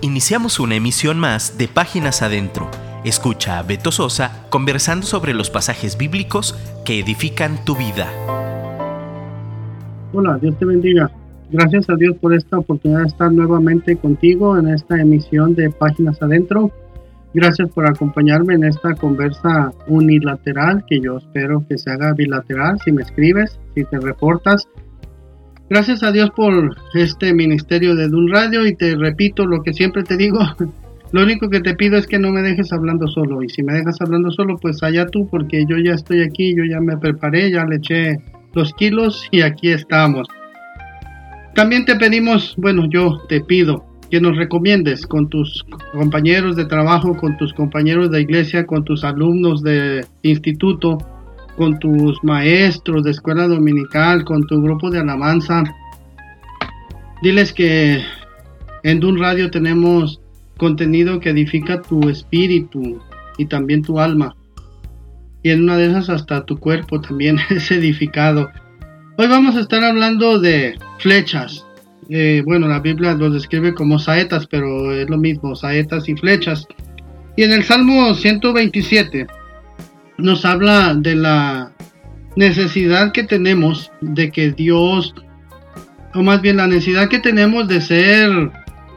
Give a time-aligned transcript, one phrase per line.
[0.00, 2.70] Iniciamos una emisión más de Páginas Adentro.
[3.04, 6.54] Escucha a Beto Sosa conversando sobre los pasajes bíblicos
[6.84, 8.06] que edifican tu vida.
[10.12, 11.10] Hola, Dios te bendiga.
[11.50, 16.22] Gracias a Dios por esta oportunidad de estar nuevamente contigo en esta emisión de Páginas
[16.22, 16.70] Adentro.
[17.34, 22.92] Gracias por acompañarme en esta conversa unilateral que yo espero que se haga bilateral si
[22.92, 24.68] me escribes, si te reportas
[25.70, 30.02] Gracias a Dios por este ministerio de Dun Radio y te repito lo que siempre
[30.02, 30.40] te digo.
[31.10, 33.42] Lo único que te pido es que no me dejes hablando solo.
[33.42, 36.64] Y si me dejas hablando solo, pues allá tú, porque yo ya estoy aquí, yo
[36.64, 38.18] ya me preparé, ya le eché
[38.52, 40.28] los kilos y aquí estamos.
[41.54, 47.16] También te pedimos, bueno, yo te pido que nos recomiendes con tus compañeros de trabajo,
[47.16, 50.98] con tus compañeros de iglesia, con tus alumnos de instituto,
[51.58, 55.64] con tus maestros de escuela dominical, con tu grupo de alabanza.
[57.20, 58.00] Diles que
[58.84, 60.20] en Dun Radio tenemos
[60.56, 63.02] contenido que edifica tu espíritu
[63.36, 64.36] y también tu alma.
[65.42, 68.48] Y en una de esas hasta tu cuerpo también es edificado.
[69.16, 71.66] Hoy vamos a estar hablando de flechas.
[72.08, 76.66] Eh, bueno, la Biblia los describe como saetas, pero es lo mismo, saetas y flechas.
[77.36, 79.26] Y en el Salmo 127,
[80.18, 81.72] nos habla de la
[82.36, 85.14] necesidad que tenemos de que Dios,
[86.14, 88.50] o más bien la necesidad que tenemos de ser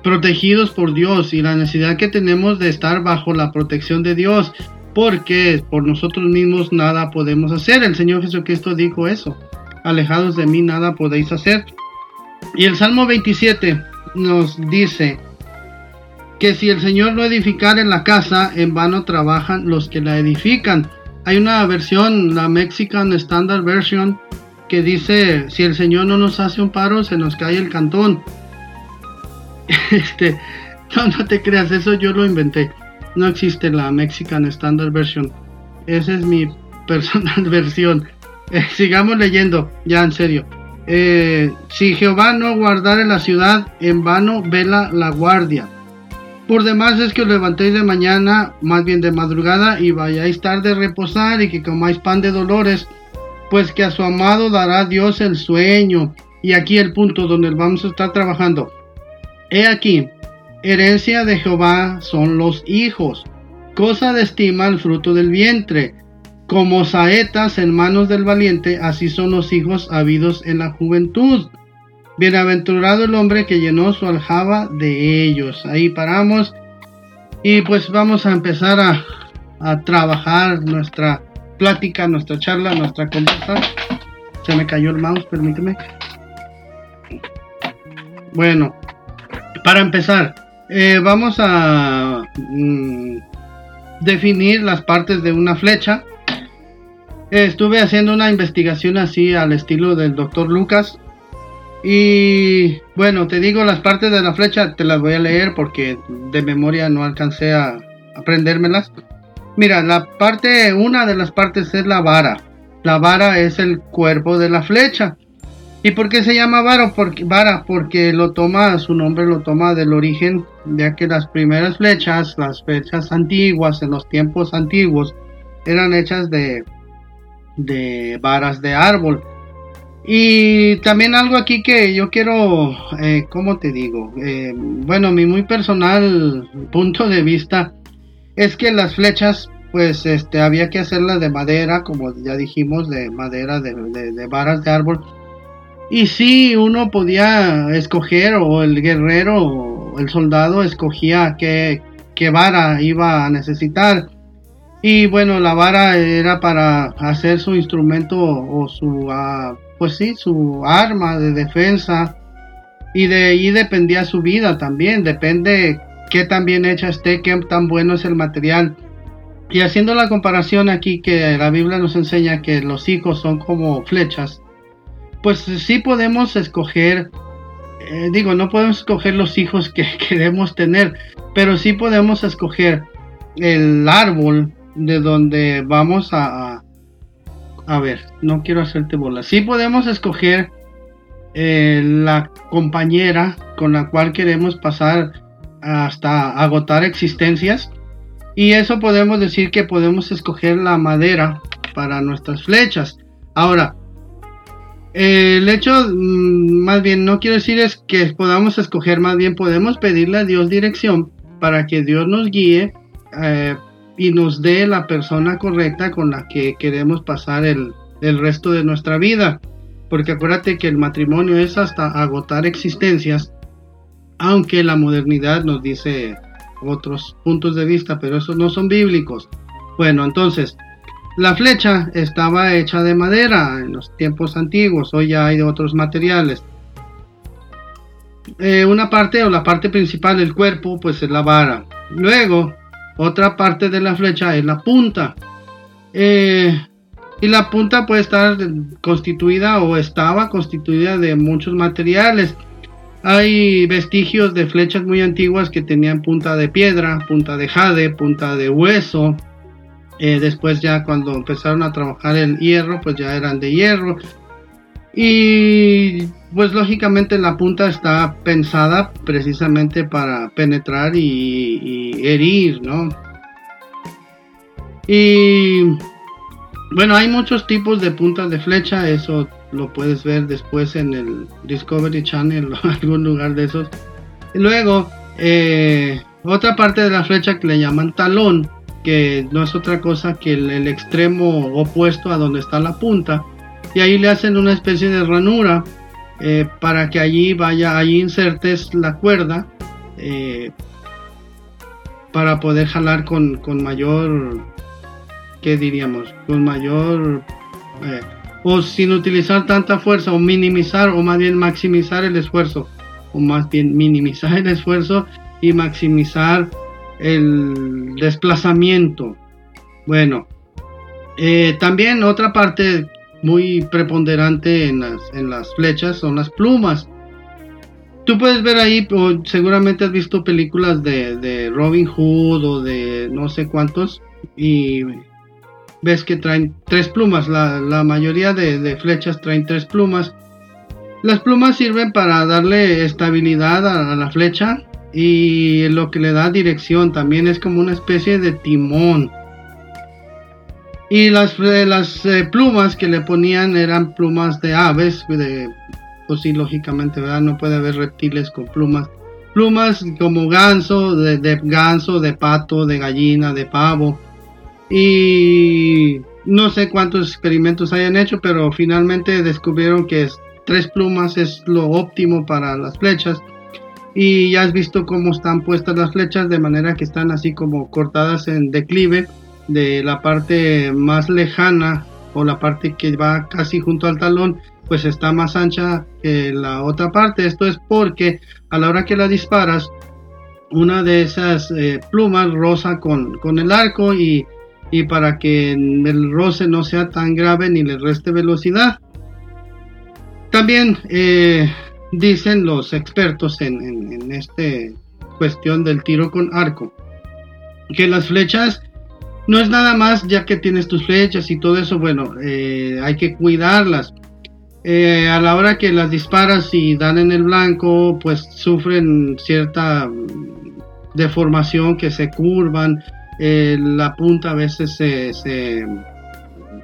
[0.03, 4.51] protegidos por Dios y la necesidad que tenemos de estar bajo la protección de Dios,
[4.93, 7.83] porque por nosotros mismos nada podemos hacer.
[7.83, 9.37] El Señor Jesucristo dijo eso,
[9.83, 11.65] alejados de mí nada podéis hacer.
[12.55, 13.81] Y el Salmo 27
[14.15, 15.19] nos dice
[16.39, 20.17] que si el Señor no edificara en la casa, en vano trabajan los que la
[20.17, 20.89] edifican.
[21.23, 24.19] Hay una versión, la Mexican Standard Version,
[24.67, 28.23] que dice, si el Señor no nos hace un paro, se nos cae el cantón.
[29.91, 30.39] Este,
[30.95, 32.71] no, te creas, eso yo lo inventé.
[33.15, 35.31] No existe la Mexican Standard Version.
[35.87, 36.47] Esa es mi
[36.87, 38.07] personal versión.
[38.51, 40.45] Eh, sigamos leyendo, ya en serio.
[40.87, 45.67] Eh, si Jehová no guardare la ciudad, en vano vela la guardia.
[46.51, 50.71] Por demás es que os levantéis de mañana, más bien de madrugada, y vayáis tarde
[50.73, 52.89] a reposar y que comáis pan de dolores,
[53.49, 56.13] pues que a su amado dará Dios el sueño.
[56.43, 58.69] Y aquí el punto donde vamos a estar trabajando.
[59.49, 60.09] He aquí,
[60.61, 63.23] herencia de Jehová son los hijos,
[63.73, 65.95] cosa de estima el fruto del vientre.
[66.47, 71.47] Como saetas en manos del valiente, así son los hijos habidos en la juventud.
[72.21, 75.65] Bienaventurado el hombre que llenó su aljaba de ellos.
[75.65, 76.53] Ahí paramos.
[77.41, 79.03] Y pues vamos a empezar a,
[79.59, 81.19] a trabajar nuestra
[81.57, 83.55] plática, nuestra charla, nuestra conversa.
[84.45, 85.75] Se me cayó el mouse, permíteme.
[88.33, 88.75] Bueno,
[89.63, 90.35] para empezar,
[90.69, 93.17] eh, vamos a mm,
[94.01, 96.03] definir las partes de una flecha.
[97.31, 100.99] estuve haciendo una investigación así al estilo del doctor Lucas.
[101.83, 105.97] Y bueno, te digo las partes de la flecha, te las voy a leer porque
[106.31, 107.77] de memoria no alcancé a
[108.15, 108.91] aprendérmelas.
[109.57, 112.37] Mira, la parte, una de las partes es la vara.
[112.83, 115.17] La vara es el cuerpo de la flecha.
[115.83, 116.93] ¿Y por qué se llama vara?
[116.95, 121.77] Porque, vara, porque lo toma, su nombre lo toma del origen, ya que las primeras
[121.77, 125.15] flechas, las flechas antiguas, en los tiempos antiguos,
[125.65, 126.63] eran hechas de,
[127.57, 129.23] de varas de árbol.
[130.05, 134.11] Y también algo aquí que yo quiero, eh, ¿cómo te digo?
[134.17, 137.73] Eh, bueno, mi muy personal punto de vista
[138.35, 143.11] es que las flechas, pues, este, había que hacerlas de madera, como ya dijimos, de
[143.11, 143.73] madera, de,
[144.11, 145.01] de, varas de árbol.
[145.91, 151.81] Y si uno podía escoger, o el guerrero, o el soldado escogía qué,
[152.15, 154.09] qué vara iba a necesitar.
[154.81, 158.87] Y bueno, la vara era para hacer su instrumento o su...
[158.87, 162.15] Uh, pues sí, su arma de defensa
[162.93, 165.81] y de ahí dependía su vida también, depende
[166.11, 168.75] qué tan bien hecha esté, qué tan bueno es el material.
[169.49, 173.83] Y haciendo la comparación aquí que la Biblia nos enseña que los hijos son como
[173.83, 174.43] flechas,
[175.23, 177.09] pues sí podemos escoger,
[177.79, 180.93] eh, digo, no podemos escoger los hijos que queremos tener,
[181.33, 182.83] pero sí podemos escoger
[183.37, 186.63] el árbol de donde vamos a, a
[187.79, 189.23] ver, no quiero hacerte bola.
[189.23, 190.49] Sí podemos escoger
[191.33, 195.13] eh, la compañera con la cual queremos pasar
[195.61, 197.71] hasta agotar existencias.
[198.35, 201.41] Y eso podemos decir que podemos escoger la madera
[201.73, 202.97] para nuestras flechas.
[203.35, 203.75] Ahora,
[204.93, 209.77] el hecho, mm, más bien, no quiero decir es que podamos escoger, más bien podemos
[209.77, 212.73] pedirle a Dios dirección para que Dios nos guíe
[213.21, 213.55] eh,
[214.01, 217.71] y nos dé la persona correcta con la que queremos pasar el,
[218.01, 219.39] el resto de nuestra vida.
[219.91, 223.31] Porque acuérdate que el matrimonio es hasta agotar existencias,
[224.17, 226.17] aunque la modernidad nos dice
[226.63, 229.29] otros puntos de vista, pero esos no son bíblicos.
[229.77, 230.57] Bueno, entonces,
[231.17, 235.75] la flecha estaba hecha de madera en los tiempos antiguos, hoy ya hay de otros
[235.75, 236.43] materiales.
[238.39, 241.65] Eh, una parte o la parte principal del cuerpo pues es la vara.
[241.91, 242.55] Luego,
[242.97, 245.15] otra parte de la flecha es la punta.
[245.93, 246.59] Eh,
[247.21, 248.37] y la punta puede estar
[248.81, 252.35] constituida o estaba constituida de muchos materiales.
[253.03, 258.35] Hay vestigios de flechas muy antiguas que tenían punta de piedra, punta de jade, punta
[258.35, 259.15] de hueso,
[260.03, 263.97] eh, después ya cuando empezaron a trabajar el hierro, pues ya eran de hierro.
[264.93, 266.03] Y
[266.33, 272.89] pues lógicamente la punta está pensada precisamente para penetrar y, herir, ¿no?
[274.87, 275.63] Y
[276.75, 281.27] bueno, hay muchos tipos de puntas de flecha, eso lo puedes ver después en el
[281.43, 283.69] Discovery Channel o algún lugar de esos.
[284.33, 288.49] Luego, eh, otra parte de la flecha que le llaman talón,
[288.83, 293.23] que no es otra cosa que el, extremo opuesto a donde está la punta
[293.73, 295.63] y ahí le hacen una especie de ranura
[296.19, 299.47] eh, para que allí vaya allí insertes la cuerda
[299.97, 300.51] eh,
[302.11, 304.39] para poder jalar con, mayor
[305.41, 307.23] qué diríamos con mayor
[307.83, 308.01] eh,
[308.43, 312.67] o sin utilizar tanta fuerza o minimizar o más bien maximizar el esfuerzo
[313.13, 315.07] o más bien minimizar el esfuerzo
[315.41, 316.49] y maximizar
[316.99, 319.17] el desplazamiento.
[319.87, 320.27] Bueno,
[321.59, 322.90] también otra parte
[323.23, 326.87] muy preponderante en las, en las flechas son las plumas.
[328.05, 328.87] Tú puedes ver ahí,
[329.25, 334.01] seguramente has visto películas de, Robin Hood o de no sé cuántos,
[334.35, 334.83] y
[335.81, 337.27] ves que traen tres plumas.
[337.27, 340.15] La, mayoría de, flechas traen tres plumas.
[341.03, 344.63] Las plumas sirven para darle estabilidad a la flecha
[344.93, 349.11] y lo que le da dirección también es como una especie de timón.
[350.93, 355.47] Y las, eh, las eh, plumas que le ponían eran plumas de aves, de,
[356.05, 357.21] pues sí, lógicamente, ¿verdad?
[357.21, 358.89] No puede haber reptiles con plumas.
[359.33, 363.97] Plumas como ganso, de, de ganso, de pato, de gallina, de pavo.
[364.69, 370.09] Y no sé cuántos experimentos hayan hecho, pero finalmente descubrieron que
[370.45, 373.17] tres plumas es lo óptimo para las flechas
[373.95, 377.69] y ya has visto cómo están puestas las flechas de manera que están así como
[377.69, 379.07] cortadas en declive
[379.53, 384.85] de la parte más lejana o la parte que va casi junto al talón pues
[384.85, 387.25] está más ancha que la otra parte.
[387.25, 389.69] Esto es porque a la hora que la disparas
[390.51, 394.25] una de esas eh, plumas rosa con, con el arco y,
[394.71, 398.79] y para que el roce no sea tan grave ni le reste velocidad.
[400.29, 401.51] También eh,
[401.91, 404.73] dicen los expertos en, en, este
[405.17, 406.73] cuestión del tiro con arco,
[407.75, 408.63] que las flechas
[409.31, 412.97] no es nada más ya que tienes tus flechas y todo eso, bueno, eh, hay
[412.97, 413.93] que cuidarlas.
[414.65, 419.89] Eh, a la hora que las disparas y dan en el blanco, pues sufren cierta
[420.95, 422.83] deformación que se curvan,
[423.19, 425.65] eh, la punta a veces se,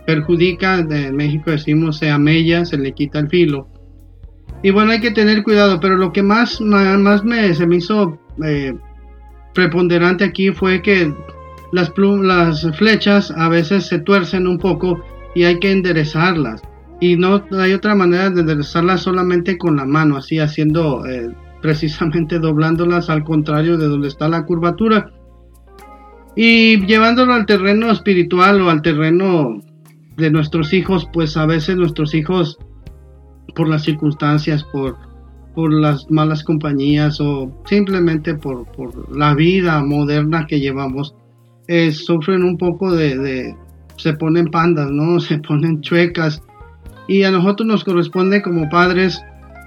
[0.05, 3.69] perjudica, en México decimos se amella, se le quita el filo.
[4.61, 8.19] Y bueno, hay que tener cuidado, pero lo que más, más me, se me hizo
[9.53, 11.13] preponderante aquí fue que
[11.71, 11.91] las,
[12.77, 15.03] flechas a veces se tuercen un poco
[15.35, 16.61] y hay que enderezarlas.
[16.99, 21.29] Y no hay otra manera de enderezarlas solamente con la mano, así haciendo eh,
[21.61, 25.11] precisamente doblándolas al contrario de donde está la curvatura.
[26.35, 29.59] Y llevándolo al terreno espiritual o al terreno
[30.17, 32.57] de nuestros hijos, pues a veces nuestros hijos
[33.55, 34.95] por las circunstancias, por,
[35.55, 38.67] por las malas compañías o simplemente por,
[39.17, 41.15] la vida moderna que llevamos,
[41.67, 43.55] eh, sufren un poco de,
[43.97, 45.19] se ponen pandas, ¿no?
[45.27, 46.41] Se ponen chuecas.
[47.07, 49.21] Y a nosotros nos corresponde como padres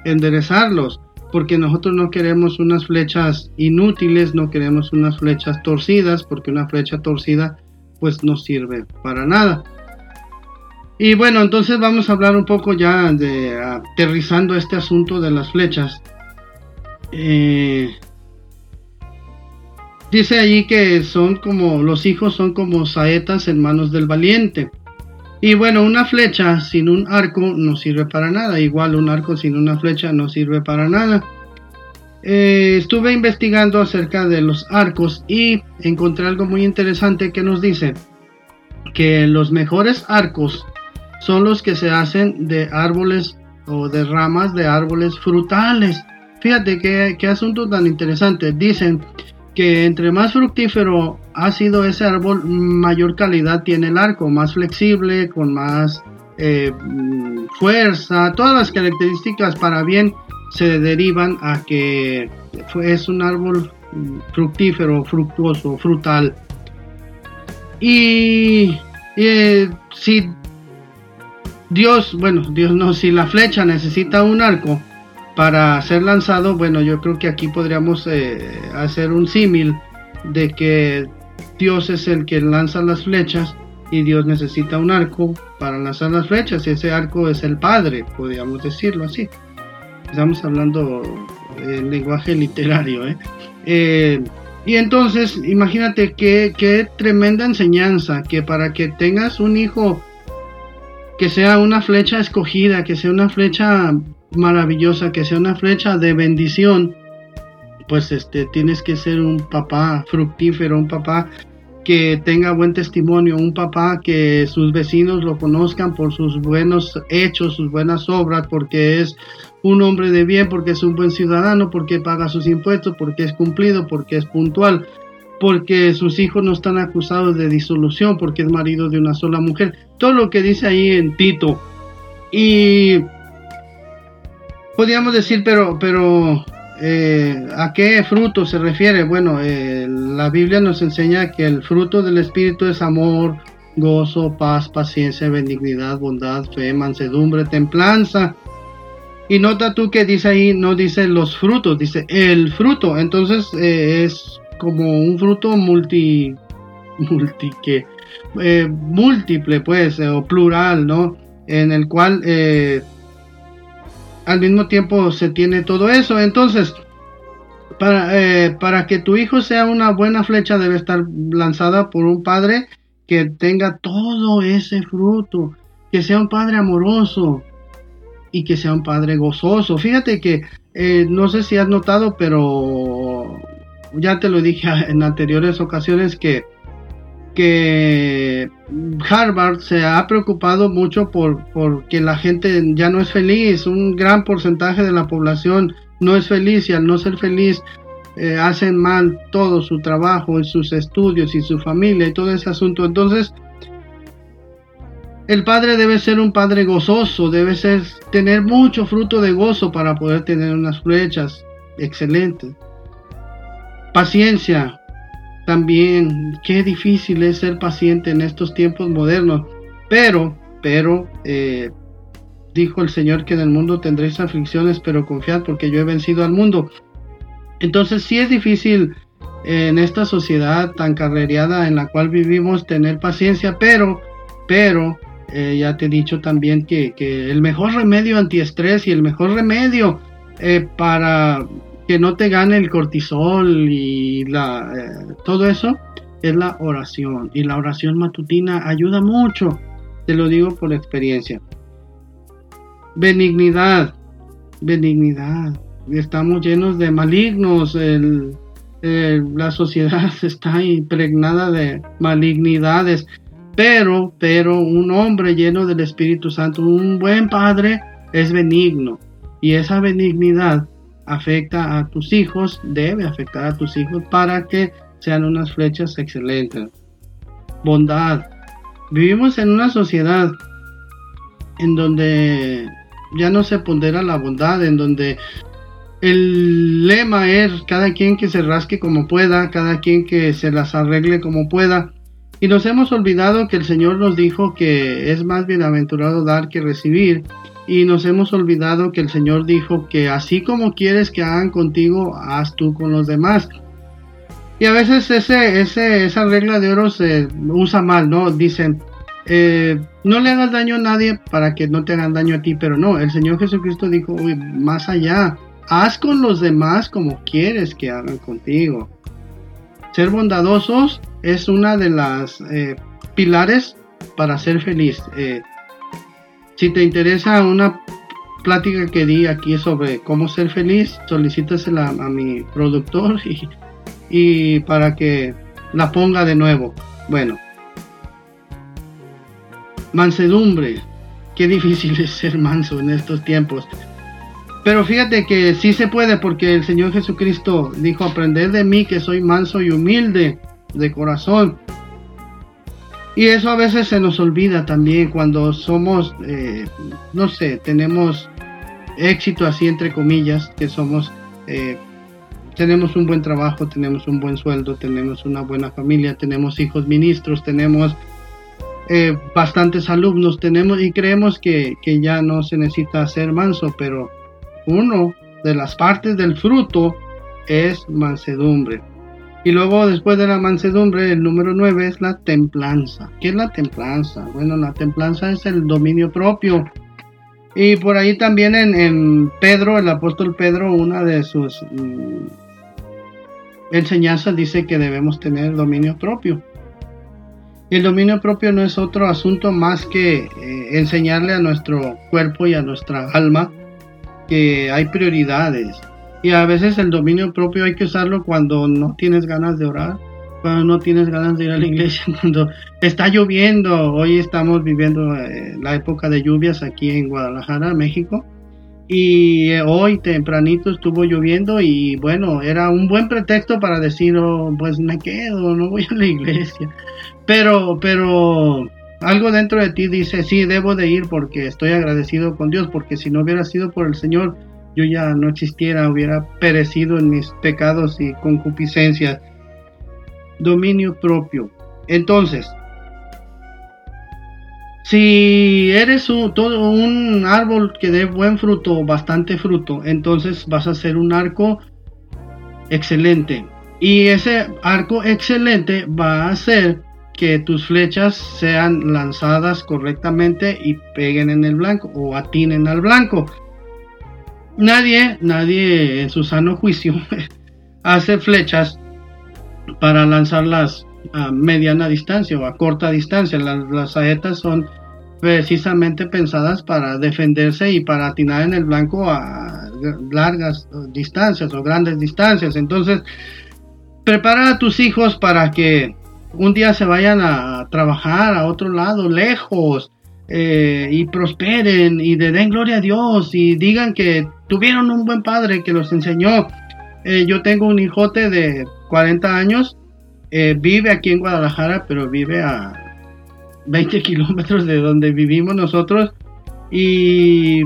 [0.05, 1.01] enderezarlos,
[1.33, 6.99] porque nosotros no queremos unas flechas inútiles, no queremos unas flechas torcidas, porque una flecha
[6.99, 7.57] torcida
[7.99, 9.63] pues no sirve para nada.
[10.99, 15.51] Y bueno, entonces vamos a hablar un poco ya de aterrizando este asunto de las
[15.51, 16.03] flechas.
[17.11, 17.91] Eh,
[20.11, 24.71] dice allí que son como los hijos son como saetas en manos del valiente.
[25.43, 28.61] Y bueno, una flecha sin un arco no sirve para nada.
[28.61, 31.25] Igual un arco sin una flecha no sirve para nada.
[32.23, 37.95] Eh, estuve investigando acerca de los arcos y encontré algo muy interesante que nos dice
[38.93, 40.67] que los mejores arcos
[41.21, 46.03] son los que se hacen de árboles o de ramas de árboles frutales.
[46.43, 48.53] Fíjate qué, qué asunto tan interesante.
[48.53, 49.01] Dicen
[49.61, 55.29] que entre más fructífero ha sido ese árbol, mayor calidad tiene el arco, más flexible,
[55.29, 56.03] con más
[56.39, 56.73] eh,
[57.59, 60.15] fuerza, todas las características para bien
[60.53, 62.31] se derivan a que
[62.83, 63.71] es un árbol
[64.33, 66.35] fructífero, fructuoso, frutal.
[67.81, 68.79] Y
[69.19, 70.27] eh, si
[71.69, 74.81] Dios, bueno, Dios no, si la flecha necesita un arco,
[75.41, 79.75] para ser lanzado, bueno, yo creo que aquí podríamos eh, hacer un símil
[80.23, 81.09] de que
[81.59, 83.57] Dios es el que lanza las flechas
[83.91, 88.05] y Dios necesita un arco para lanzar las flechas y ese arco es el Padre,
[88.19, 89.31] podríamos decirlo así.
[90.11, 91.01] Estamos hablando
[91.57, 93.09] en lenguaje literario.
[93.09, 93.17] ¿eh?
[93.65, 94.23] Eh,
[94.67, 100.05] y entonces, imagínate qué, qué tremenda enseñanza que para que tengas un hijo
[101.19, 103.95] que sea una flecha escogida, que sea una flecha
[104.37, 106.95] maravillosa, que sea una flecha de bendición,
[107.89, 111.29] pues este tienes que ser un papá fructífero, un papá
[111.85, 117.57] que tenga buen testimonio, un papá que sus vecinos lo conozcan por sus buenos hechos,
[117.57, 119.17] sus buenas obras, porque es
[119.63, 123.33] un hombre de bien, porque es un buen ciudadano, porque paga sus impuestos, porque es
[123.33, 124.87] cumplido, porque es puntual,
[125.41, 129.75] porque sus hijos no están acusados de disolución, porque es marido de una sola mujer.
[129.99, 131.61] Todo lo que dice ahí en Tito.
[132.31, 133.01] Y
[134.77, 136.45] podríamos decir, pero, pero
[136.81, 139.05] eh, ¿a qué fruto se refiere?
[139.05, 143.37] Bueno, eh, la Biblia nos enseña que el fruto del Espíritu es amor,
[143.77, 148.35] gozo, paz, paciencia, benignidad, bondad, fe, mansedumbre, templanza.
[149.29, 152.97] Y nota tú que dice ahí, no dice los frutos, dice el fruto.
[152.97, 156.35] Entonces eh, es como un fruto multi,
[156.99, 157.87] multi que,
[158.69, 161.17] múltiple, pues, o plural, ¿no?
[161.47, 162.23] En el cual
[164.27, 166.19] al mismo tiempo se tiene todo eso.
[166.19, 166.75] Entonces,
[167.79, 172.23] para, eh, para que tu hijo sea una buena flecha debe estar lanzada por un
[172.23, 172.69] padre
[173.07, 175.55] que tenga todo ese fruto,
[175.91, 177.43] que sea un padre amoroso
[178.31, 179.79] y que sea un padre gozoso.
[179.79, 180.43] Fíjate que
[180.75, 183.37] eh, no sé si has notado, pero
[183.95, 186.45] ya te lo dije en anteriores ocasiones que
[187.41, 188.51] que
[189.09, 191.43] Harvard se ha preocupado mucho por,
[191.89, 196.29] que la gente ya no es feliz, un gran porcentaje de la población no es
[196.29, 197.63] feliz y al no ser feliz
[198.19, 202.51] eh, hacen mal todo su trabajo y sus estudios y su familia y todo ese
[202.51, 202.85] asunto.
[202.85, 203.33] Entonces,
[205.27, 209.95] el padre debe ser un padre gozoso, debe ser tener mucho fruto de gozo para
[209.95, 211.43] poder tener unas flechas
[211.79, 212.53] excelentes.
[213.95, 214.79] Paciencia,
[215.51, 219.49] también qué difícil es ser paciente en estos tiempos modernos.
[219.89, 221.73] Pero, pero, eh,
[222.55, 226.25] dijo el Señor que en el mundo tendréis aflicciones, pero confiad porque yo he vencido
[226.25, 226.71] al mundo.
[227.59, 228.95] Entonces sí es difícil
[229.45, 234.01] en esta sociedad tan carrereada en la cual vivimos tener paciencia, pero,
[234.47, 235.01] pero,
[235.33, 239.99] eh, ya te he dicho también que, el mejor remedio antiestrés y el mejor remedio
[240.39, 241.45] eh, para
[241.91, 245.77] que no te gane el cortisol y la, eh, todo eso
[246.23, 247.33] es la oración.
[247.35, 249.59] Y la oración matutina ayuda mucho,
[250.07, 251.41] te lo digo por experiencia.
[252.95, 253.93] Benignidad,
[254.61, 255.61] benignidad.
[255.91, 257.77] Estamos llenos de malignos,
[258.83, 263.05] la sociedad está impregnada de malignidades.
[263.57, 267.81] Pero, pero un hombre lleno del Espíritu Santo, un buen padre,
[268.13, 269.01] es benigno.
[269.41, 270.69] Y esa benignidad
[271.11, 276.71] afecta a tus hijos, debe afectar a tus hijos para que sean unas flechas excelentes.
[277.65, 278.27] Bondad.
[278.91, 280.33] Vivimos en una sociedad
[281.59, 282.69] en donde
[283.19, 285.19] ya no se pondera la bondad, en donde
[286.01, 290.75] el lema es cada quien que se rasque como pueda, cada quien que se las
[290.75, 291.93] arregle como pueda.
[292.39, 296.61] Y nos hemos olvidado que el Señor nos dijo que es más bienaventurado dar que
[296.61, 297.25] recibir
[297.71, 302.17] y nos hemos olvidado que el Señor dijo que así como quieres que hagan contigo,
[302.17, 303.49] haz tú con los demás.
[304.59, 308.29] Y a veces ese, ese, esa regla de oro se usa mal, ¿no?
[308.33, 308.83] Dicen,
[309.27, 312.57] eh, no le hagas daño a nadie para que no te hagan daño a ti,
[312.57, 317.77] pero no, el Señor Jesucristo dijo, uy, más allá, haz con los demás como quieres
[317.77, 318.89] que hagan contigo.
[319.93, 322.75] Ser bondadosos es una de las eh,
[323.15, 323.77] pilares
[324.17, 325.01] para ser feliz.
[325.17, 325.41] Eh,
[326.61, 327.81] si te interesa una
[328.45, 333.49] plática que di aquí sobre cómo ser feliz, solicítasela a mi productor y,
[334.11, 335.35] y para que
[335.73, 336.75] la ponga de nuevo.
[337.09, 337.39] Bueno,
[339.95, 340.83] mansedumbre.
[341.35, 343.67] Qué difícil es ser manso en estos tiempos.
[344.63, 349.01] Pero fíjate que sí se puede porque el Señor Jesucristo dijo, aprender de mí que
[349.01, 350.39] soy manso y humilde
[350.75, 351.57] de corazón.
[353.17, 356.67] Y eso a veces se nos olvida también cuando somos, eh,
[357.13, 358.29] no sé, tenemos
[358.99, 361.13] éxito así entre comillas, que somos,
[361.47, 361.77] eh,
[362.55, 367.43] tenemos un buen trabajo, tenemos un buen sueldo, tenemos una buena familia, tenemos hijos ministros,
[367.43, 367.97] tenemos
[368.89, 374.09] eh, bastantes alumnos, tenemos y creemos que, que ya no se necesita ser manso, pero
[374.67, 376.95] uno de las partes del fruto
[377.49, 378.81] es mansedumbre.
[379.43, 383.11] Y luego después de la mansedumbre, el número 9 es la templanza.
[383.21, 384.29] ¿Qué es la templanza?
[384.35, 386.65] Bueno, la templanza es el dominio propio.
[387.55, 392.27] Y por ahí también en, Pedro, el apóstol Pedro, una de sus mm,
[393.73, 396.43] enseñanzas dice que debemos tener dominio propio.
[397.71, 402.55] El dominio propio no es otro asunto más que eh, enseñarle a nuestro cuerpo y
[402.55, 403.51] a nuestra alma
[404.29, 405.81] que hay prioridades.
[406.23, 409.97] Y a veces el dominio propio hay que usarlo cuando no tienes ganas de orar,
[410.43, 412.49] cuando no tienes ganas de ir a la iglesia, cuando
[412.83, 413.95] está lloviendo.
[413.95, 418.25] Hoy estamos viviendo eh, la época de lluvias aquí en Guadalajara, México.
[418.87, 424.55] Y eh, hoy tempranito estuvo lloviendo y bueno, era un buen pretexto para decir, oh,
[424.59, 426.69] pues me quedo, no voy a la iglesia.
[427.25, 428.69] Pero, pero
[429.01, 432.97] algo dentro de ti dice, sí, debo de ir porque estoy agradecido con Dios, porque
[432.97, 434.37] si no hubiera sido por el Señor,
[434.77, 439.21] yo ya no existiera, hubiera perecido en mis pecados y concupiscencias.
[440.39, 441.51] Dominio propio.
[441.89, 442.47] Entonces,
[444.85, 450.75] si eres un, todo un árbol que dé buen fruto, bastante fruto, entonces vas a
[450.75, 451.59] ser un arco
[452.71, 453.45] excelente.
[453.81, 456.83] Y ese arco excelente va a ser
[457.15, 463.27] que tus flechas sean lanzadas correctamente y peguen en el blanco o atinen al blanco.
[464.61, 466.95] Nadie, nadie en su sano juicio
[467.83, 468.79] hace flechas
[469.81, 473.39] para lanzarlas a mediana distancia o a corta distancia.
[473.39, 474.69] Las, las saetas son
[475.19, 479.71] precisamente pensadas para defenderse y para atinar en el blanco a
[480.11, 482.55] largas distancias o grandes distancias.
[482.55, 483.03] Entonces,
[484.05, 485.97] prepara a tus hijos para que
[486.35, 489.91] un día se vayan a trabajar a otro lado, lejos,
[490.33, 495.23] eh, y prosperen y le den gloria a Dios y digan que tuvieron un buen
[495.23, 496.49] padre que los enseñó.
[497.05, 499.79] Eh, yo tengo un hijote de 40 años,
[500.31, 502.73] eh, vive aquí en Guadalajara, pero vive a
[503.67, 506.13] 20 kilómetros de donde vivimos nosotros
[506.71, 507.63] y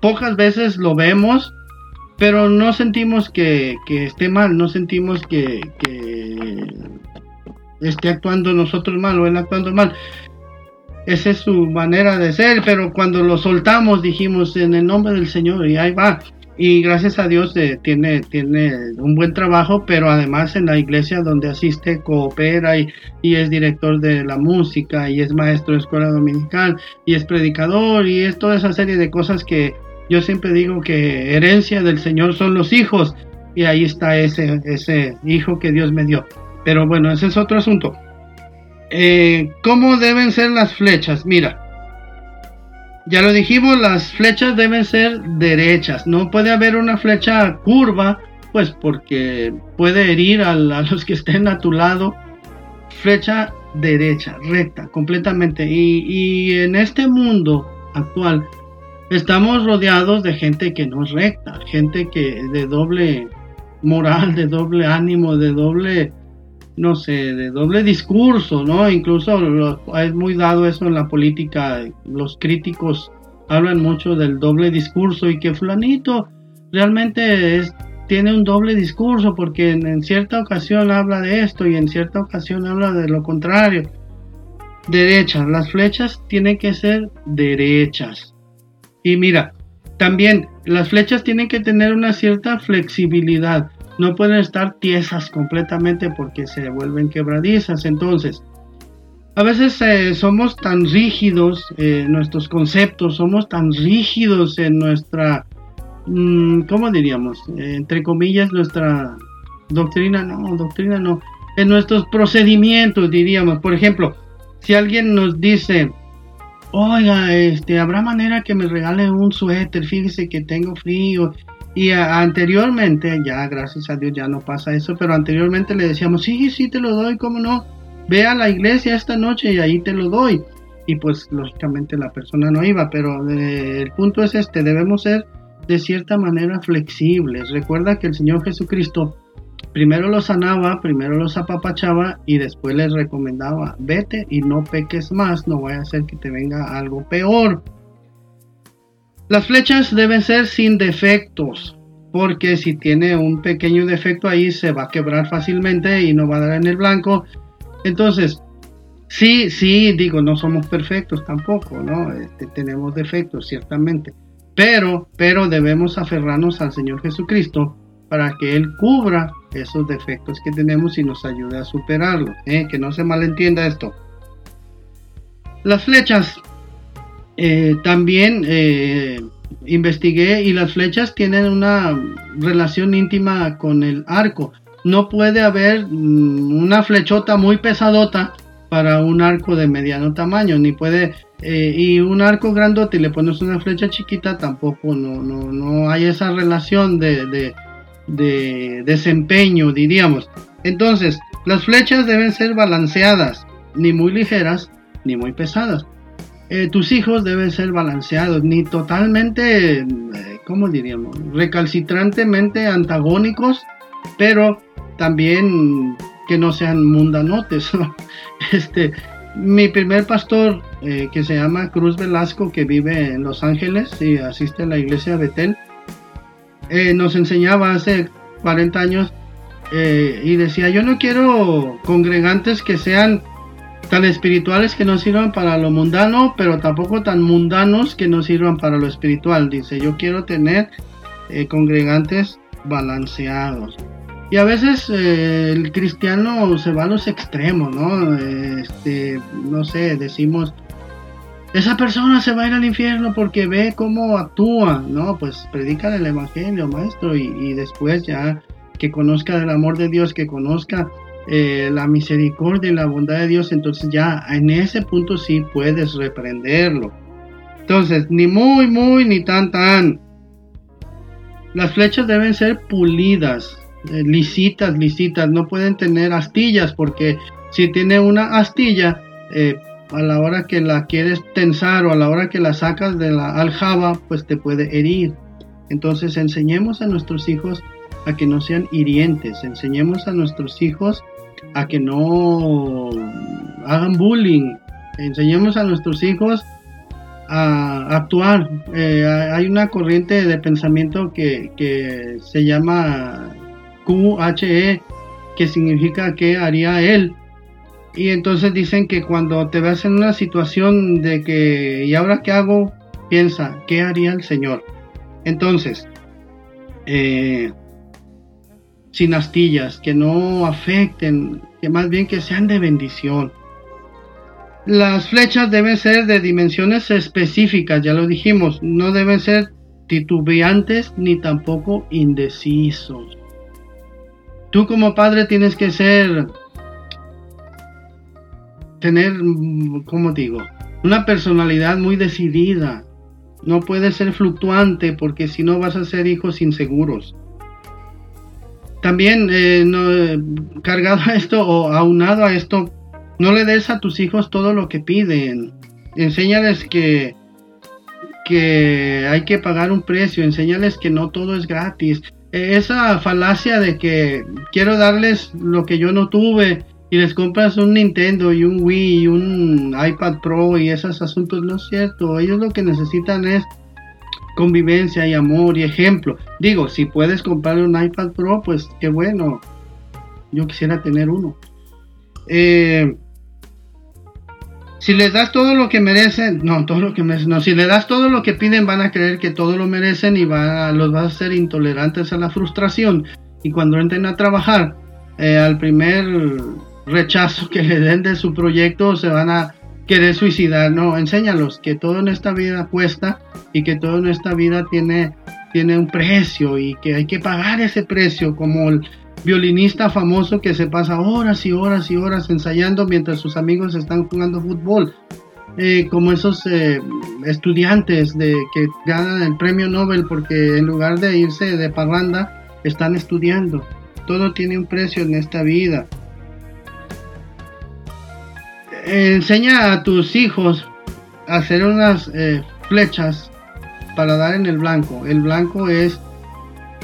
[0.00, 1.52] pocas veces lo vemos,
[2.16, 5.60] pero no sentimos que, esté mal, no sentimos que
[7.80, 9.92] esté actuando nosotros mal o él actuando mal.
[11.10, 15.26] Esa es su manera de ser, pero cuando lo soltamos dijimos en el nombre del
[15.26, 16.20] Señor y ahí va.
[16.56, 21.22] Y gracias a Dios eh, tiene, tiene un buen trabajo, pero además en la iglesia
[21.22, 22.86] donde asiste coopera y,
[23.22, 28.06] y, es director de la música y es maestro de escuela dominical y es predicador
[28.06, 29.74] y es toda esa serie de cosas que
[30.08, 33.16] yo siempre digo que herencia del Señor son los hijos
[33.56, 36.24] y ahí está ese, ese hijo que Dios me dio.
[36.64, 37.96] Pero bueno, ese es otro asunto.
[38.90, 41.24] Eh, ¿Cómo deben ser las flechas?
[41.24, 41.60] Mira,
[43.06, 46.06] ya lo dijimos, las flechas deben ser derechas.
[46.06, 48.18] No puede haber una flecha curva,
[48.52, 52.14] pues porque puede herir a, los que estén a tu lado.
[53.02, 55.64] Flecha derecha, recta, completamente.
[55.64, 58.44] Y, y en este mundo actual
[59.10, 63.28] estamos rodeados de gente que no es recta, gente que de doble
[63.82, 66.12] moral, de doble ánimo, de doble
[66.80, 68.88] no sé, de doble discurso, ¿no?
[68.88, 69.38] Incluso
[69.98, 73.12] es muy dado eso en la política, los críticos
[73.50, 76.28] hablan mucho del doble discurso y que fulanito
[76.72, 77.74] realmente es,
[78.08, 82.66] tiene un doble discurso porque en, cierta ocasión habla de esto y en cierta ocasión
[82.66, 83.82] habla de lo contrario.
[84.88, 88.34] Derechas, las flechas tienen que ser derechas.
[89.04, 89.52] Y mira,
[89.98, 96.46] también las flechas tienen que tener una cierta flexibilidad no pueden estar tiesas completamente porque
[96.46, 97.84] se vuelven quebradizas.
[97.84, 98.42] Entonces,
[99.36, 105.46] a veces eh, somos tan rígidos en nuestros conceptos, somos tan rígidos en nuestra,
[106.06, 107.38] mm, ¿cómo diríamos?
[107.56, 109.16] entre comillas, nuestra
[109.68, 111.20] doctrina, no, doctrina no,
[111.56, 113.58] en nuestros procedimientos, diríamos.
[113.60, 114.16] Por ejemplo,
[114.60, 115.92] si alguien nos dice,
[116.72, 121.34] oiga, este, habrá manera que me regale un suéter, fíjese que tengo frío.
[121.74, 126.50] Y anteriormente, ya gracias a Dios ya no pasa eso, pero anteriormente le decíamos, sí,
[126.50, 127.64] sí, te lo doy, ¿cómo no?
[128.08, 130.42] Ve a la iglesia esta noche y ahí te lo doy.
[130.86, 135.26] Y pues lógicamente la persona no iba, pero eh, el punto es este, debemos ser
[135.68, 137.50] de cierta manera flexibles.
[137.50, 139.16] Recuerda que el Señor Jesucristo
[139.72, 145.46] primero los sanaba, primero los apapachaba y después les recomendaba, vete y no peques más,
[145.46, 147.62] no vaya a ser que te venga algo peor.
[149.30, 151.78] Las flechas deben ser sin defectos,
[152.10, 156.38] porque si tiene un pequeño defecto ahí se va a quebrar fácilmente y no va
[156.38, 157.24] a dar en el blanco.
[157.84, 158.42] Entonces,
[159.08, 162.12] sí, sí, digo, no somos perfectos tampoco, ¿no?
[162.12, 164.12] Este, tenemos defectos, ciertamente.
[164.56, 167.76] Pero, pero debemos aferrarnos al Señor Jesucristo
[168.08, 172.34] para que Él cubra esos defectos que tenemos y nos ayude a superarlos.
[172.46, 172.66] ¿eh?
[172.68, 173.94] Que no se malentienda esto.
[175.62, 176.34] Las flechas
[177.42, 179.18] eh, también eh,
[179.64, 181.98] investigué y las flechas tienen una
[182.38, 184.52] relación íntima con el arco.
[184.84, 188.34] No puede haber mm, una flechota muy pesadota
[188.68, 193.40] para un arco de mediano tamaño, ni puede y un arco grandote y le pones
[193.40, 197.54] una flecha chiquita tampoco no, no, no hay esa relación de
[198.84, 200.28] desempeño, diríamos.
[200.64, 204.70] Entonces, las flechas deben ser balanceadas, ni muy ligeras
[205.04, 205.86] ni muy pesadas.
[206.50, 209.86] Eh, tus hijos deben ser balanceados, ni totalmente, eh,
[210.44, 211.16] ¿cómo diríamos?
[211.32, 213.62] Recalcitrantemente antagónicos,
[214.18, 214.60] pero
[214.98, 217.70] también que no sean mundanotes.
[218.52, 218.92] este,
[219.36, 224.18] mi primer pastor, eh, que se llama Cruz Velasco, que vive en Los Ángeles y
[224.18, 225.56] asiste a la iglesia de Betel,
[226.94, 228.08] nos enseñaba hace
[228.42, 229.12] 40 años
[229.72, 233.22] y decía, yo no quiero congregantes que sean
[233.90, 238.56] tan espirituales que no sirvan para lo mundano, pero tampoco tan mundanos que no sirvan
[238.56, 239.50] para lo espiritual.
[239.50, 240.70] Dice, yo quiero tener
[241.28, 243.76] eh, congregantes balanceados.
[244.30, 248.16] Y a veces el cristiano se va a los extremos, ¿no?
[248.16, 250.54] Este, no sé, decimos,
[251.52, 255.18] esa persona se va a ir al infierno porque ve cómo actúa, ¿no?
[255.18, 258.40] Pues predica el evangelio, maestro, y, después ya
[258.78, 260.88] que conozca el amor de Dios, que conozca
[261.32, 265.94] eh, la misericordia y la bondad de Dios, entonces ya en ese punto sí puedes
[265.94, 266.92] reprenderlo.
[267.60, 270.00] Entonces, ni muy, muy, ni tan, tan.
[271.54, 273.56] Las flechas deben ser pulidas,
[273.92, 277.16] eh, lisitas, lisitas, no pueden tener astillas porque
[277.52, 279.00] si tiene una astilla,
[279.32, 279.54] eh,
[279.92, 283.10] a la hora que la quieres tensar o a la hora que la sacas de
[283.10, 285.14] la aljaba, pues te puede herir.
[285.68, 287.62] Entonces enseñemos a nuestros hijos
[288.06, 291.02] a que no sean hirientes, enseñemos a nuestros hijos
[291.54, 292.90] a que no
[293.66, 294.56] hagan bullying,
[294.98, 296.44] enseñemos a nuestros hijos
[297.28, 298.48] a actuar.
[298.74, 303.30] Eh, hay una corriente de pensamiento que, que se llama
[303.86, 304.82] QHE,
[305.36, 307.14] que significa que haría él.
[307.94, 312.32] Y entonces dicen que cuando te ves en una situación de que, ¿y ahora qué
[312.32, 312.72] hago?
[313.08, 314.64] Piensa, ¿qué haría el Señor?
[315.24, 315.88] Entonces,
[316.86, 317.52] eh,
[318.92, 323.32] sin astillas, que no afecten, que más bien que sean de bendición.
[324.66, 329.52] Las flechas deben ser de dimensiones específicas, ya lo dijimos, no deben ser
[329.86, 333.16] titubeantes ni tampoco indecisos.
[334.50, 336.26] Tú como padre tienes que ser
[338.80, 339.12] tener,
[339.84, 340.42] como digo,
[340.82, 342.84] una personalidad muy decidida.
[343.42, 347.14] No puede ser fluctuante porque si no vas a ser hijos inseguros.
[348.82, 352.72] También, eh, no, cargado a esto o aunado a esto,
[353.18, 355.52] no le des a tus hijos todo lo que piden.
[355.96, 357.14] Enséñales que,
[358.24, 360.24] que hay que pagar un precio.
[360.24, 362.00] Enséñales que no todo es gratis.
[362.32, 367.74] Esa falacia de que quiero darles lo que yo no tuve y les compras un
[367.74, 372.18] Nintendo y un Wii y un iPad Pro y esos asuntos, no es cierto.
[372.18, 373.44] Ellos lo que necesitan es
[374.40, 376.16] convivencia y amor y ejemplo.
[376.38, 379.38] Digo, si puedes comprarle un iPad Pro, pues qué bueno.
[380.32, 381.36] Yo quisiera tener uno.
[382.26, 382.96] Eh,
[384.78, 387.68] si les das todo lo que merecen, no, todo lo que merecen, no, si les
[387.68, 390.90] das todo lo que piden, van a creer que todo lo merecen y va, los
[390.90, 393.04] vas a hacer intolerantes a la frustración.
[393.42, 394.74] Y cuando entren a trabajar,
[395.18, 396.06] eh, al primer
[396.86, 399.54] rechazo que le den de su proyecto se van a
[399.90, 400.70] querer suicidar.
[400.70, 403.18] No, enséñalos que todo en esta vida cuesta
[403.52, 405.16] y que todo en esta vida tiene
[405.52, 408.82] tiene un precio y que hay que pagar ese precio, como el
[409.24, 414.06] violinista famoso que se pasa horas y horas y horas ensayando mientras sus amigos están
[414.08, 414.94] jugando fútbol.
[415.56, 416.80] Eh, como esos eh,
[417.26, 422.94] estudiantes de que ganan el premio Nobel porque en lugar de irse de parranda están
[422.94, 423.66] estudiando.
[424.06, 425.88] Todo tiene un precio en esta vida.
[428.84, 430.66] Enseña a tus hijos
[431.28, 433.30] a hacer unas eh, flechas
[433.96, 435.06] para dar en el blanco.
[435.06, 435.98] El blanco es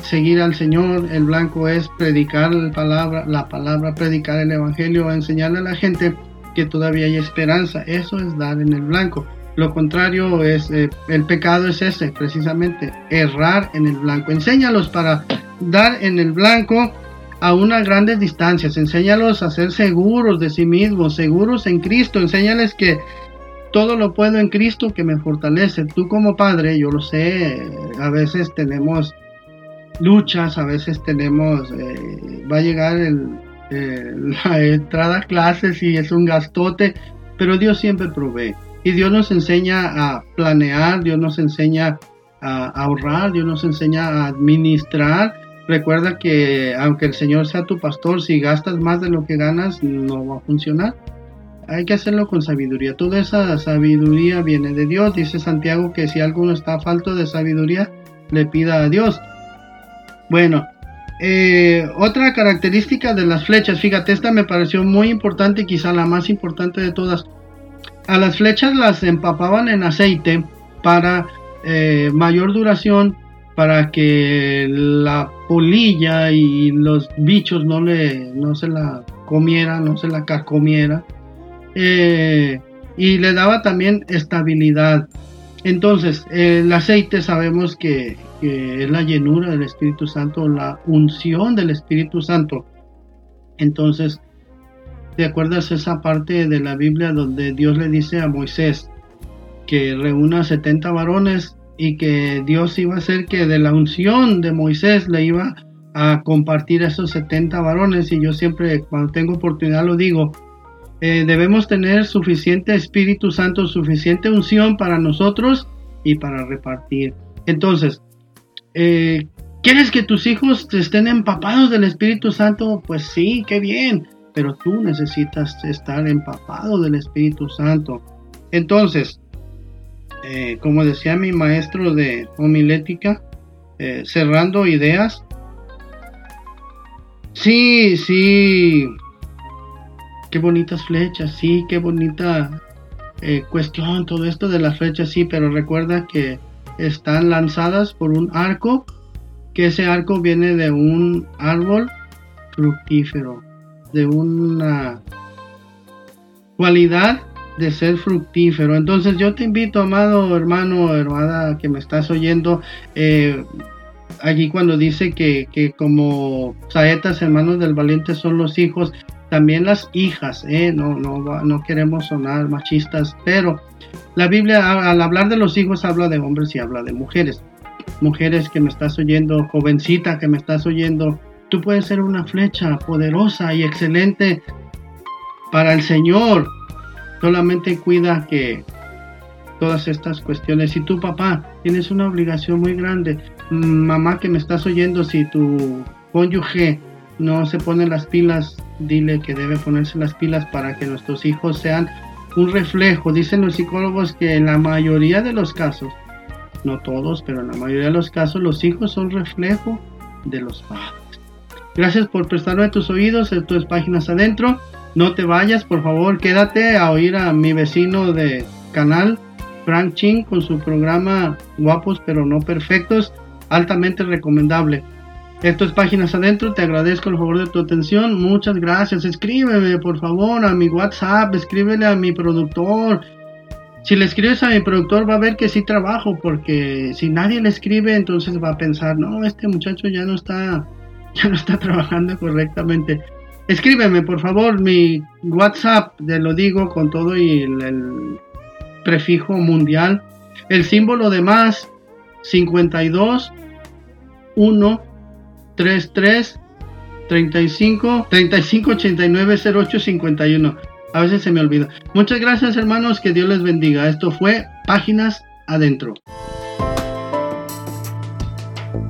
[0.03, 5.59] seguir al Señor, el blanco es predicar la palabra, la palabra, predicar el evangelio, enseñarle
[5.59, 6.15] a la gente
[6.55, 7.83] que todavía hay esperanza.
[7.83, 9.27] Eso es dar en el blanco.
[9.57, 14.31] Lo contrario es, eh, el pecado es ese, precisamente, errar en el blanco.
[14.31, 15.25] Enséñalos para
[15.61, 16.93] dar en el blanco
[17.41, 18.77] a unas grandes distancias.
[18.77, 22.21] Enséñalos a ser seguros de sí mismos, seguros en Cristo.
[22.21, 22.99] Enséñales que
[23.73, 25.85] todo lo puedo en Cristo que me fortalece.
[25.87, 27.63] Tú como padre, yo lo sé,
[28.01, 29.15] a veces tenemos
[30.01, 33.39] luchas, a veces tenemos, eh, va a llegar el,
[34.45, 36.95] la entrada a clases y es un gastote,
[37.37, 38.55] pero Dios siempre provee.
[38.85, 41.99] Y Dios nos enseña a planear, Dios nos enseña
[42.41, 45.35] a ahorrar, Dios nos enseña a administrar.
[45.69, 49.83] Recuerda que aunque el Señor sea tu pastor, si gastas más de lo que ganas,
[49.83, 50.95] no va a funcionar.
[51.69, 52.95] Hay que hacerlo con sabiduría.
[52.95, 55.15] Toda esa sabiduría viene de Dios.
[55.15, 57.91] Dice Santiago que si alguno está falto de sabiduría,
[58.31, 59.21] le pida a Dios.
[60.31, 60.65] Bueno,
[61.21, 66.29] eh, otra característica de las flechas, fíjate, esta me pareció muy importante, quizá la más
[66.29, 67.25] importante de todas.
[68.07, 70.45] A las flechas las empapaban en aceite
[70.83, 71.27] para
[71.65, 73.17] eh, mayor duración,
[73.57, 80.09] para que la polilla y los bichos no, le, no se la comieran, no se
[80.09, 81.03] la carcomiera.
[81.75, 82.61] Eh,
[82.99, 85.09] y le daba también estabilidad.
[85.65, 92.21] Entonces, el aceite sabemos que, es la llenura del Espíritu Santo, la unción del Espíritu
[92.21, 92.67] Santo.
[93.57, 94.21] Entonces,
[95.17, 98.91] ¿te acuerdas esa parte de la Biblia donde Dios le dice a Moisés
[99.67, 104.53] que reúna 70 varones y que Dios iba a hacer que de la unción de
[104.53, 105.55] Moisés le iba
[105.95, 108.13] a compartir a esos 70 varones?
[108.13, 110.33] Y yo siempre, cuando tengo oportunidad, lo digo,
[111.01, 115.69] eh, debemos tener suficiente Espíritu Santo, suficiente unción para nosotros
[116.05, 117.15] y para repartir.
[117.47, 118.03] Entonces,
[118.75, 119.27] eh,
[119.67, 122.81] ¿Quieres que tus hijos estén empapados del Espíritu Santo?
[122.87, 128.01] Pues sí, qué bien, pero tú necesitas estar empapado del Espíritu Santo.
[128.53, 129.21] Entonces,
[130.29, 133.23] eh, como decía mi maestro de homilética,
[133.79, 135.23] eh, cerrando ideas,
[137.33, 138.89] sí, sí,
[140.33, 142.61] qué bonitas flechas, sí, qué bonita
[143.51, 146.39] cuestión, todo esto de las flechas, sí, pero recuerda que
[146.79, 148.85] están lanzadas por un arco,
[149.55, 151.91] que ese arco viene de un árbol
[152.53, 153.43] fructífero,
[153.93, 155.01] de una
[156.57, 157.23] cualidad
[157.59, 158.77] de ser fructífero.
[158.77, 162.61] Entonces yo te invito, amado hermano, hermana, que me estás oyendo,
[162.95, 163.45] eh,
[164.21, 168.93] allí cuando dice que, que, como saetas hermanos del valiente son los hijos,
[169.31, 173.61] también las hijas, eh, no, no, no queremos sonar machistas, pero
[174.15, 177.43] la Biblia al hablar de los hijos habla de hombres y habla de mujeres.
[178.01, 182.79] Mujeres que me estás oyendo, jovencita que me estás oyendo, tú puedes ser una flecha
[182.79, 184.43] poderosa y excelente
[185.53, 186.47] para el Señor.
[187.21, 188.65] Solamente cuida que
[189.59, 190.73] todas estas cuestiones.
[190.73, 193.19] Si tu papá tienes una obligación muy grande,
[193.51, 196.81] mamá que me estás oyendo, si tu cónyuge
[197.19, 201.59] no se pone las pilas, dile que debe ponerse las pilas para que nuestros hijos
[201.59, 201.89] sean
[202.37, 203.13] un reflejo.
[203.13, 205.93] Dicen los psicólogos que en la mayoría de los casos,
[206.65, 209.81] no todos, pero en la mayoría de los casos, los hijos son reflejo
[210.25, 210.93] de los padres.
[211.75, 214.59] Gracias por prestarme tus oídos en tus páginas adentro.
[214.97, 219.19] No te vayas, por favor, quédate a oír a mi vecino de canal,
[219.67, 223.13] Frank Ching, con su programa Guapos pero no perfectos,
[223.51, 224.83] altamente recomendable.
[225.43, 229.05] Esto es Páginas Adentro, te agradezco el favor de tu atención, muchas gracias.
[229.05, 233.03] Escríbeme por favor a mi WhatsApp, escríbele a mi productor.
[233.83, 237.43] Si le escribes a mi productor va a ver que sí trabajo, porque si nadie
[237.43, 240.67] le escribe entonces va a pensar, no, este muchacho ya no está,
[241.15, 242.99] ya no está trabajando correctamente.
[243.49, 248.19] Escríbeme por favor, mi WhatsApp, te lo digo con todo y el, el
[248.85, 250.03] prefijo mundial.
[250.49, 251.69] El símbolo de más
[252.23, 253.33] 52
[254.37, 254.83] 1
[255.57, 256.41] 33
[257.09, 260.57] 35 35 89 08 51.
[260.93, 261.69] A veces se me olvida.
[261.95, 263.89] Muchas gracias hermanos, que Dios les bendiga.
[263.89, 265.95] Esto fue Páginas Adentro.